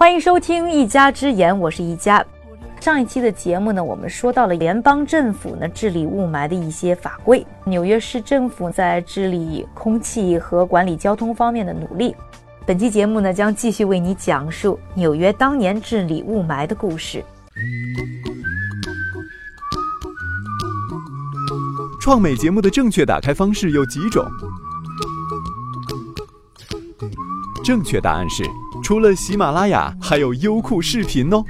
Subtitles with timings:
[0.00, 2.24] 欢迎收听《一家之言》，我是一家。
[2.80, 12.16] 上一期的节目呢，我们说到了联邦政府呢治理雾霾的一些法规，纽约市政府在治理空气和管理交通方面的努力。
[12.64, 17.22] 本期节目呢，将继续为你讲述纽约当年治理雾霾的故事。
[22.00, 24.24] 创美节目的正确打开方式有几种？
[27.62, 28.42] 正确答案是。
[28.90, 31.44] 除了喜马拉雅，还有优酷视频哦。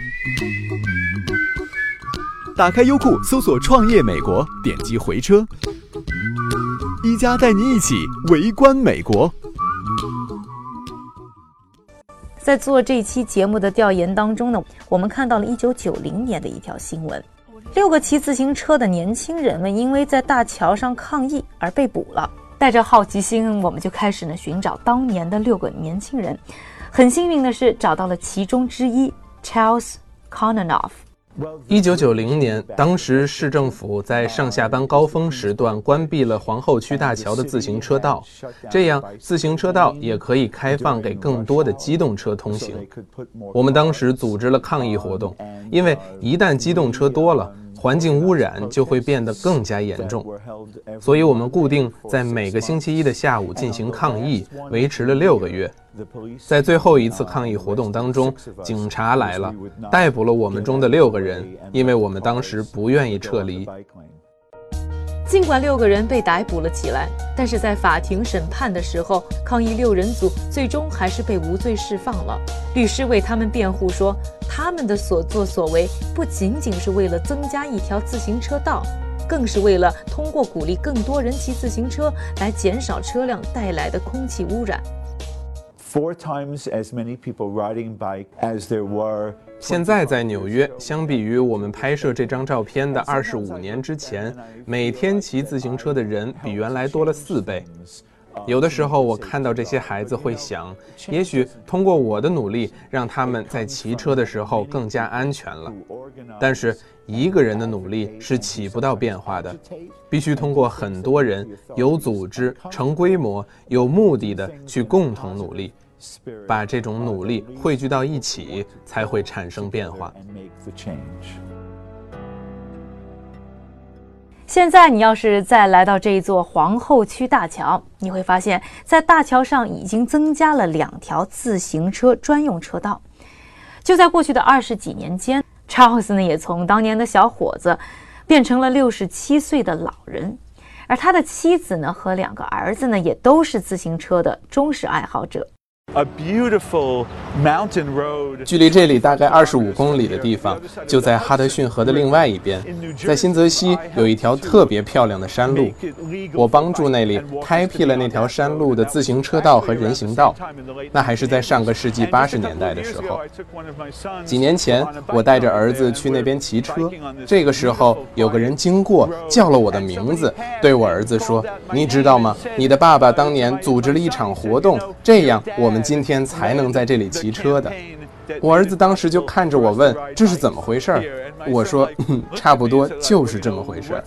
[2.54, 5.42] 打开优酷，搜索“创业美国”，点击回车。
[7.02, 7.94] 一加带你一起
[8.30, 9.32] 围观美国。
[12.38, 17.24] 在做这期节目的调研当中呢，我们看到了一九九零年的一条新闻：
[17.74, 22.30] 六个骑自行车的年轻人们因为在大桥上抗议而被捕了。
[22.58, 26.38] 带着好奇心，我们就开始呢寻找当年的六个年轻人。
[26.92, 29.12] 很幸运的是，找到了其中之一
[29.44, 29.94] ，Charles
[30.28, 30.90] konanoff。
[31.68, 38.22] 一九九零年，当时市政府在上下班高峰时段关闭了皇后区大桥的自行车道，
[38.68, 42.76] 这样自行车道也可以开放给更多的机动车通行。
[43.54, 45.34] 我们当时组织了抗议活动，
[45.70, 47.54] 因为一旦机动车多了。
[47.80, 50.22] 环境污染就会变得更加严重，
[51.00, 55.72] 所以我们固定在每个星期一的下午进行抗议，维持了六个月。
[56.46, 59.54] 在最后一次抗议活动当中，警察来了，
[59.90, 61.42] 逮捕了我们中的六个人，
[61.72, 63.66] 因为我们当时不愿意撤离。
[65.30, 72.36] 尽管六个人被逮捕了起来，但是在法庭审判的时候，抗议六人组最终还是被无罪释放了。
[72.74, 74.12] 律师为他们辩护说，
[74.48, 78.82] 他们的所作所为不仅仅是为了增加一条自行车道，
[79.28, 84.82] 更是为了通过鼓励更多人骑自行车来减少车辆带来的空气污染。
[85.92, 89.34] Four times as many people riding bike as there were.
[89.58, 94.32] 现在在纽约，相比于我们拍摄这张照片的二十五年之前，
[94.64, 97.64] 每天骑自行车的人比原来多了四倍。
[98.46, 100.74] 有的时候，我看到这些孩子会想，
[101.08, 105.72] 也许通过我的努力，让他们在骑车的时候更加安全了。
[106.38, 109.56] 但是，一个人的努力是起不到变化的，
[110.08, 115.72] 必须通过很多人有组织、成规模、有目的的去共同努力。
[116.46, 120.10] 把这种努力汇聚到一起，才会产生变化。
[124.50, 133.00] 现在你要是再来到这一座皇后区大桥，你会发现在大桥上已经增加了两条自行车专用车道。
[133.84, 137.78] 就在过去的二十几年间，Charles 呢也从当年的小伙子
[138.26, 140.36] 变成了六十七岁的老人，
[140.88, 145.46] 而他的妻子呢和两个儿子呢也都是自行车的忠实爱好者。
[145.92, 147.04] A beautiful
[147.42, 148.44] mountain road。
[148.44, 150.56] 距离这里大概二十五公里的地方，
[150.86, 152.62] 就在哈德逊河的另外一边，
[152.96, 155.68] 在新泽西有一条特别漂亮的山路。
[156.32, 160.32] 我帮助那里开辟了那条山路的自行车道和人行道。
[160.92, 163.20] 那还是在上个世纪八十年代的时候。
[164.24, 166.88] 几年前，我带着儿子去那边骑车，
[167.26, 172.36] 这个时候有个人经过，叫了我的名字，对我儿子说：“你知道吗？
[172.54, 177.72] 你的爸爸当年组织了一场活动，这样我们。”今天才能在这里骑车的，
[178.40, 180.92] 我儿子当时就看着我问：“这是怎么回事？”
[181.48, 181.88] 我说
[182.36, 184.02] ：“差不多就是这么回事。”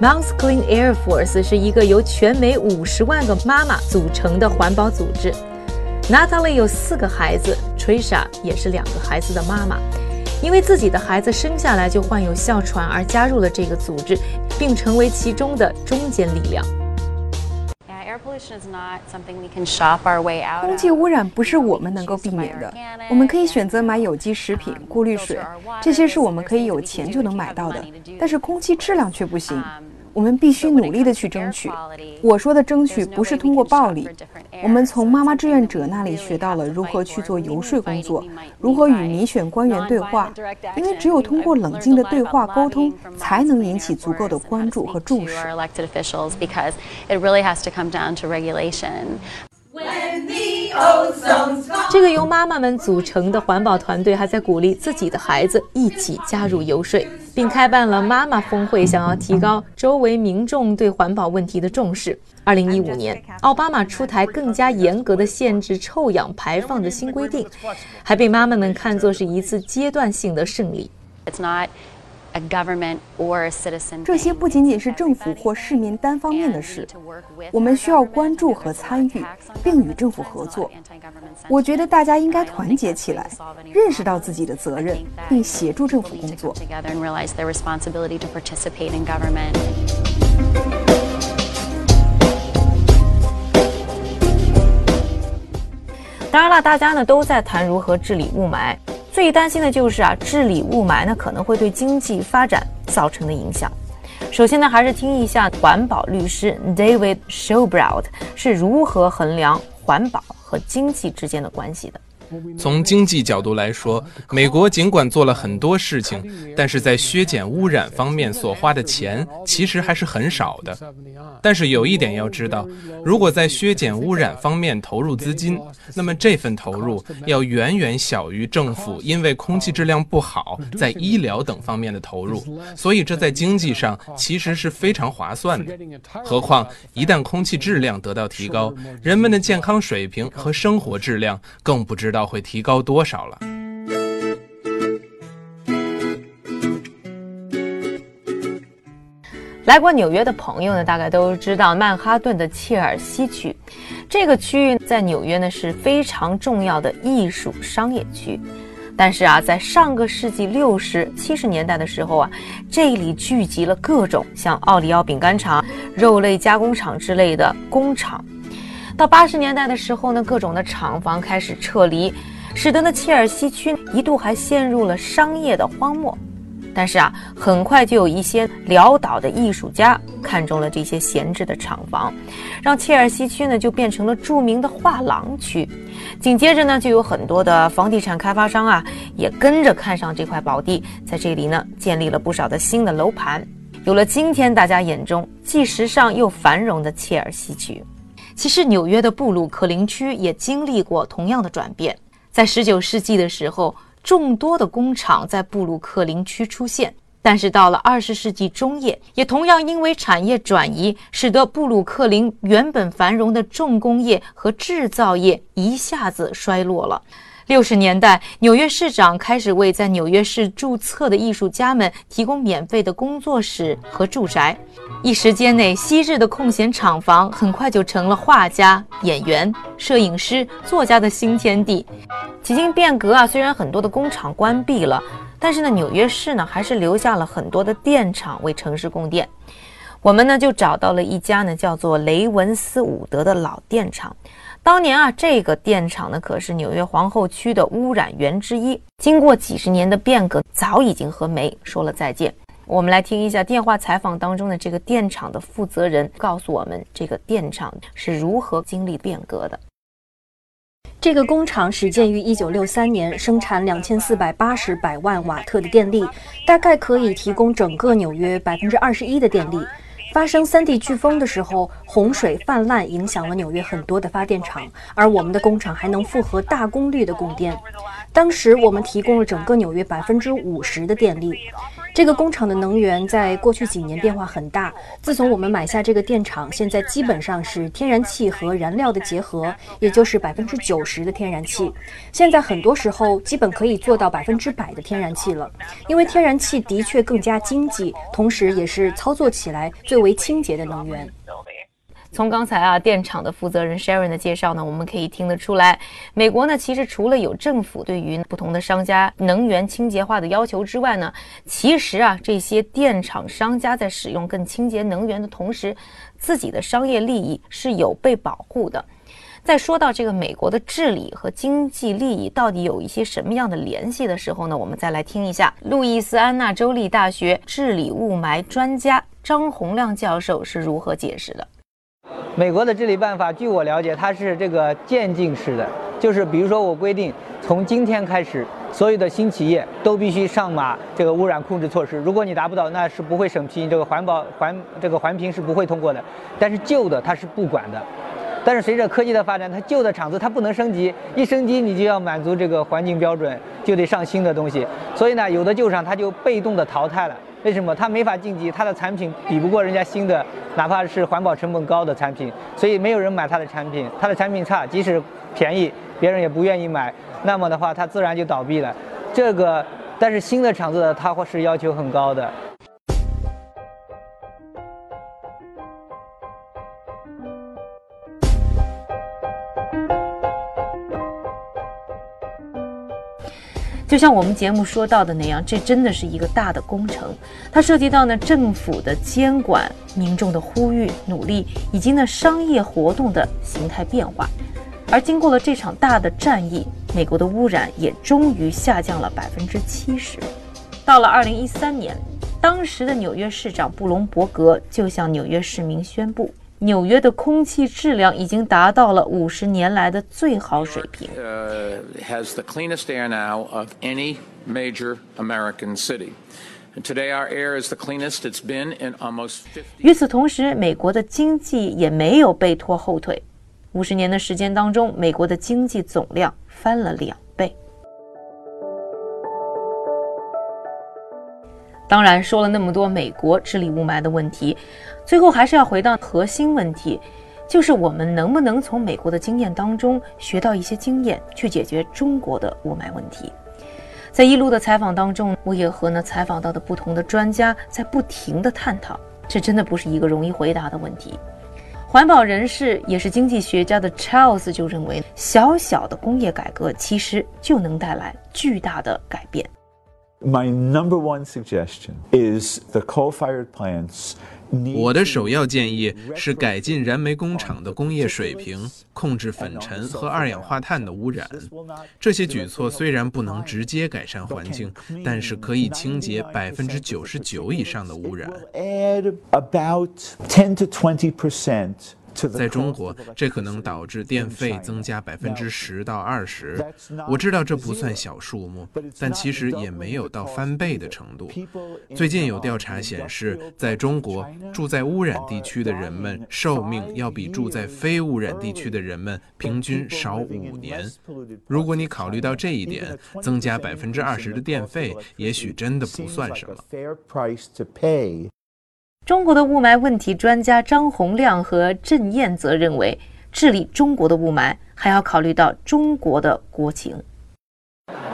[0.00, 5.32] Mount Clean Air Force 是一个由全美五十万个妈妈组成的环保组织。
[6.10, 9.78] Natalie 有四个孩子，Trisha 也是两个孩子的妈妈。
[10.42, 14.18] 因为自己的孩子生下来就患有哮喘而加入了这个组织，
[14.58, 16.64] 并成为其中的中坚力量。
[20.60, 22.72] 空气污染不是我们能够避免的，
[23.08, 25.38] 我们可以选择买有机食品、过滤水，
[25.80, 27.84] 这些是我们可以有钱就能买到的，
[28.18, 29.62] 但是空气质量却不行。
[30.12, 31.70] 我们必须努力的去争取。
[32.20, 34.08] 我说的争取不是通过暴力。
[34.62, 38.24] 我们从妈妈志愿者那里学到了如何去做游说工作，
[38.60, 40.32] 如何与民选官员对话。
[40.76, 45.34] 因为只有通过冷静的对话沟通，才能引起足够的关注和重视。
[51.90, 57.00] 这个由妈妈们组成的环保团队还在鼓励自己的孩子一起加入游说，
[57.34, 62.18] 并开办了妈妈峰会，想要提高周围民众对环保问题的重视。
[62.44, 67.46] 二零一五年，奥巴马出台更加严格的限制臭氧排放的新规定，
[68.02, 70.90] 还被妈妈们看作是一次阶段性的胜利。
[74.04, 76.88] 这些不仅仅是政府或市民单方面的事，
[77.50, 79.24] 我们需要关注和参与，
[79.62, 80.70] 并与政府合作。
[81.48, 83.28] 我觉得大家应该团结起来，
[83.72, 84.96] 认识到自己的责任，
[85.28, 86.54] 并协助政府工作。
[96.30, 98.74] 当然了，大家呢都在谈如何治理雾霾。
[99.12, 103.70] 最担心的就是啊，治理雾霾呢可能会对经济发展造成的影响。
[104.30, 108.04] 首先呢，还是听一下环保律师 David Shobrout
[108.34, 112.00] 是如何衡量环保和经济之间的关系的。
[112.58, 116.22] 从经济角度来说，美国尽管做了很多事情，
[116.56, 120.76] 但是在削减污染方面所花的钱其实还是很少的。
[121.42, 122.68] 但是有一点要知道，
[123.04, 125.58] 如果在削减污染方面投入资金，
[125.94, 132.42] 那么这份投入要远远小于政府因为空气质量不好在医疗等方面的投入，
[132.76, 135.76] 所以这在经济上其实是非常划算的。
[136.24, 143.38] 何况一旦空气质量得到提高，人们的健康水平和生活质量更不知道会提高多少了？
[149.64, 153.56] 来过纽约的朋友呢，大概都知道曼哈顿的切尔西区，
[154.08, 158.38] 这个区域在纽约呢是非常重要的艺术商业区。
[158.94, 162.30] 但是啊，在上个世纪六十七十年代的时候啊，
[162.70, 165.64] 这里聚集了各种像奥利奥饼干厂、
[165.94, 168.22] 肉类加工厂之类的工厂。
[168.96, 172.12] 到八十年代的时候呢，各种的厂房开始撤离，
[172.54, 176.16] 使得呢切尔西区一度还陷入了商业的荒漠。
[176.74, 182.14] 但是啊，很快就有一些潦倒的艺术家看中了这些闲置的厂房，
[182.62, 185.68] 让切尔西区呢就变成了著名的画廊区。
[186.18, 188.82] 紧接着呢，就有很多的房地产开发商啊
[189.16, 193.46] 也跟着看上这块宝地，在这里呢建立了不少的新的楼盘，
[193.84, 197.84] 有了今天大家眼中既时尚又繁荣的切尔西区。
[198.34, 201.96] 其实，纽约的布鲁克林区也经历过同样的转变。
[202.30, 217.00] 在十九世纪的时候，众多的工厂在布鲁克林区出现，但是到了二十世纪中叶，也同样因为产业转移，使得布鲁克林原本繁荣的重工业和制造业一下子衰落了。
[217.46, 224.56] 六十年代，纽约市长开始为在纽约市注册的艺术家们提供免费的工作室和住宅。
[225.02, 231.84] 一时间内，昔日的空闲厂房很快就成了画家、演员、摄影师、作家的新天地。
[232.42, 235.02] 几经变革啊，虽然很多的工厂关闭了，
[235.38, 239.28] 但是呢，纽约市呢还是留下了很多的电厂为城市供电。
[240.00, 244.14] 我们呢就找到了一家呢叫做雷文斯伍德的老电厂。
[244.64, 248.80] 当年啊，这个电厂呢可是纽约皇后区的污染源之一。
[248.98, 252.32] 经过几十年的变革，早已经和煤说了再见。
[252.64, 259.58] 我们来听一下电话采访当中的这个电厂的负责人告诉我们，这个电厂是如何经历变革的。
[261.00, 266.08] 这个工厂始建于一九六三年，生产两千四百八十百万瓦特的电力，
[266.46, 269.58] 大概可以提供整个纽约百分之二十一的电力。
[270.12, 277.56] 发生三 D 飓风的时候，洪水泛滥，影响了纽约很多的发电厂，而我们的工厂还能负荷大功率的供电。
[278.12, 281.32] 当时我们提供了整个纽约百分之五十的电力。
[281.94, 284.72] 这个工厂的能源在过去几年变化很大。
[285.02, 291.70] 自从我们买下这个电厂，现在基本上是天然气和燃料的结合，也就是百分之九十的天然气。
[292.10, 295.50] 现在很多时候基本可以做到百分之百的天然气了，
[295.86, 301.06] 因为天然气的确更加经济，同时也是操作起来最为清洁的能源。
[302.12, 305.80] 从刚才啊电厂的负责人 Sharon 的介绍呢，我们可以听得出来，
[306.12, 311.10] 美国呢其实除了有政府对于不同的商家能源清洁化的要求之外呢，
[311.46, 315.74] 其实啊这些电厂商家在使用更清洁能源的同时，
[316.18, 318.84] 自己的商业利益是有被保护的。
[319.42, 331.48] 在说到这个美国的治理和经济利益到底有一些什么样的联系的时候呢，我们再来听一下路易斯安那州立大学治理雾霾专家张洪亮教授是如何解释的。
[332.34, 335.68] 美国的治理办法，据我了解，它是这个渐进式的，
[336.00, 337.12] 就是比如说我规定，
[337.42, 341.98] 从今天开始，所有的新企业都必须上马这个污染控制措施。
[341.98, 346.02] 如果你达不到，那是不会审批这个环保环这个环评是不会通过的。
[346.38, 347.82] 但是旧的它是不管的。
[348.44, 354.66] 但是随着科技的发展，它旧的厂子它不能升级，一升级你就要满足这个环境标准，就得上新的东西。
[354.94, 357.16] 所以呢，有的旧厂它就被动的淘汰了。
[357.44, 358.50] 为什么它没法晋级？
[358.50, 360.24] 它的产品比不过人家新的，
[360.56, 363.88] 哪怕是环保成本高的产品，所以没有人买它的产品。
[364.00, 365.00] 它的产品差，即使
[365.34, 366.92] 便宜，别人也不愿意买。
[367.22, 368.74] 那么的话，它自然就倒闭了。
[369.12, 369.64] 这个。
[369.98, 372.28] 但是新的厂子呢，它是要求很高的。
[383.92, 387.14] 就像我们节目说到的那样，这真的是一个大的工程，
[387.52, 394.26] 它涉及到呢政府的监管、民众的呼吁、努力，以及呢商业活动的形态变化。
[394.90, 400.18] 而经过了这场大的战役，美国的污染也终于下降了百分之七十。
[400.86, 401.94] 到了二零一三年，
[402.40, 406.32] 当时的纽约市长布隆伯格就向纽约市民宣布。
[406.62, 411.08] 纽约的空气质量已经达到了五十年来的最好水平。
[412.08, 416.12] has the cleanest air now of any major American city.
[416.84, 419.40] Today, our air is the cleanest it's been in almost.
[419.78, 423.20] 与此同时，美国的经济也没有被拖后腿。
[423.72, 427.16] 五十年的时间当中，美国的经济总量翻了两
[431.92, 434.56] 当然，说了那么多美国治理雾霾的问题。
[435.04, 436.98] 最后还是要回到核心问题，
[437.46, 443.30] 就是我们能不能从美国的经验当中学到一些经验，去解决中国的雾霾问题。
[444.10, 451.20] 在一路的采访当中，我也和呢采访到的不同的专家在不停的探讨，这真的不是一个容易回答的问题。
[451.86, 459.46] 环保人士也是经济学家的 Charles 就认为，小小的工业改革其实就能带来巨大的改变。
[460.24, 464.14] My number one suggestion is the coal-fired plants.
[464.76, 471.26] 我的首要建议是改进燃煤工厂的工业水平，控制粉尘和二氧化碳的污染。
[471.98, 474.70] 这些举措虽然不能直接改善环境，
[475.02, 478.30] 但是可以清洁百分之九十九以上的污染。
[482.14, 486.64] 在中国，这可能导致电费增加百分之十到二十。
[487.08, 488.66] 我知道这不算小数目，
[488.98, 491.30] 但其实也没有到翻倍的程度。
[491.94, 500.90] 最近有调查显示，在中国住在污染地区的人们寿命要比住在非污染地区的人们平均少五年。
[501.46, 506.56] 如果你考虑到这一点，增加百分之二十的电费，也许真的不算什么。
[509.04, 512.96] 中国的雾霾问题专家张洪亮和郑燕则认为，
[513.32, 516.94] 治理中国的雾霾还要考虑到中国的国情。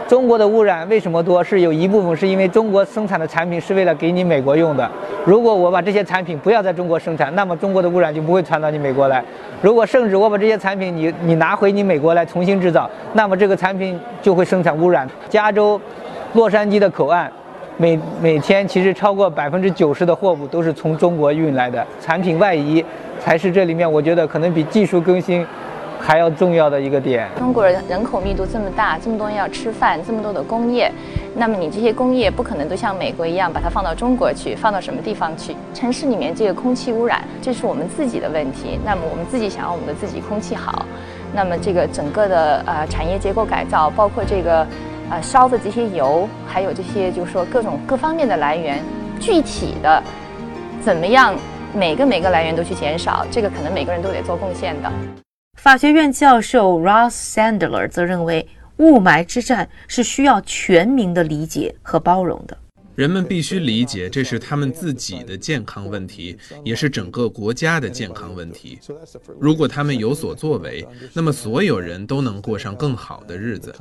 [0.08, 1.44] 中国的污染为什么多？
[1.44, 4.90] 是有一部分是因为中国生产的产品是为了给你美国用的。
[5.26, 9.22] 如果我把这些产品不要在中国生产，那么中国的污染就不会传到你美国来。
[9.60, 15.06] 如果甚至我把这些产品你你拿回你美国来重新制造，那么这个产品就会生产污染。
[15.28, 15.78] 加州
[16.32, 17.30] 洛杉矶的口岸。
[17.80, 22.84] 每每天其实超过百分之九十的货物都是从中国运来的，产品外移
[23.20, 25.46] 才是这里面我觉得可能比技术更新
[26.00, 27.28] 还要重要的一个点。
[27.38, 30.90] 中国人人口密度这么大，这么多人要吃饭，这么多的工业，
[31.36, 35.54] 那么你这些工业不可能都像美国一样把它放到中国去，放到什么地方去？
[35.72, 38.76] 城市里面这个空气污染，这是我们自己的问题。
[38.84, 40.84] 那么我们自己想要我们的自己空气好，
[41.32, 44.66] 那么这个整个的呃产业结构改造，包括这个。
[45.10, 48.82] 呃，烧的这些油，还有这些，就是说各种各方面的来源，
[49.18, 50.02] 具体的
[50.82, 51.34] 怎么样，
[51.74, 54.92] 每个每个来源都去减少，这个可能每个人都得做贡献的。
[55.58, 58.46] 法学院教授 Ross Sandler 则认为，
[58.76, 62.56] 雾霾之战是需要全民的理解和包容的。
[62.98, 68.76] 人们必须理解，这是他们自己的健康问题，也是整个国家的健康问题。
[69.38, 73.72] 如果他们有所作为，那么所有人都能过上更好的日子。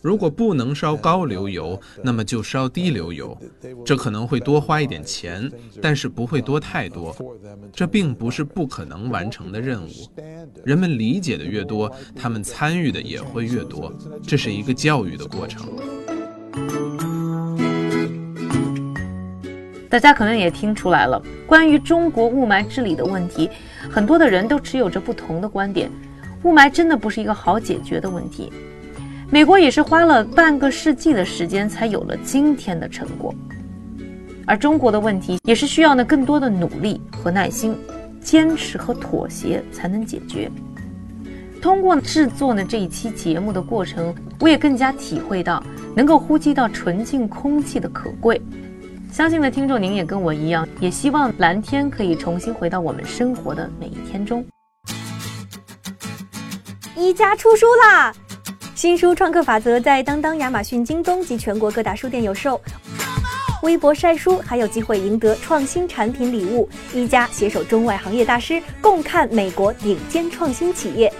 [0.00, 3.36] 如果不能烧高硫油，那么就烧低硫油。
[3.84, 5.50] 这可能会多花一点钱，
[5.82, 7.12] 但是不会多太多。
[7.72, 9.90] 这并不是不可能完成的任务。
[10.64, 13.92] 人们理解的越多，他们参与的也会越多。
[14.24, 15.68] 这是一个教育的过程。
[19.94, 23.48] 大家可能也听出来了，关于中国雾霾治理的问题，
[23.88, 25.88] 很多的人都持有着不同的观点。
[26.42, 28.52] 雾霾真的不是一个好解决的问题。
[29.30, 33.32] 美国也是花了半个世纪的时间才有了今天的成果，
[34.44, 37.78] 而中国的问题也是需要呢更多的努力和耐心、
[38.20, 40.50] 坚持和妥协才能解决。
[41.62, 45.62] 通过制作呢这一期节目的过程，我也更加体会到
[45.94, 48.42] 能够呼吸到纯净空气的可贵。
[49.14, 54.44] 相信的听众，您也跟我一样，也希望蓝天可以重新回到我们生活的每一天中。
[56.96, 58.12] 一家出书啦！
[58.74, 62.60] 新书《创客法则》在当当、亚马逊、京东及全国各大书店有售。
[63.62, 66.68] 微博晒书还有机会赢得创新产品礼物。
[66.92, 71.12] 一家携手中外行业大师，共看美国顶尖创新企业。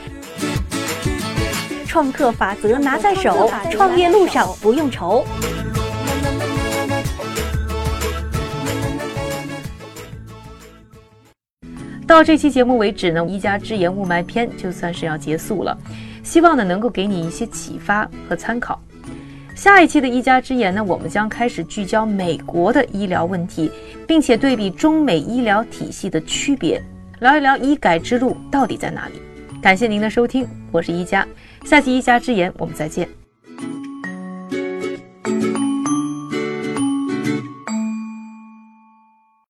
[1.86, 5.24] 创客法则拿在手，创业路上不用愁。
[12.06, 15.76] 到这期节目为止呢，一家之言雾霾篇就算是要结束了。
[16.22, 18.80] 希望呢能够给你一些启发和参考。
[19.54, 23.70] 下一期的一家之言呢，我们将开始聚焦美国的医疗问题，
[24.06, 26.82] 并且对比中美医疗体系的区别，
[27.20, 29.14] 聊一聊医改之路到底在哪里。
[29.62, 31.26] 感谢您的收听，我是一加，
[31.64, 33.23] 下期一家之言我们再见。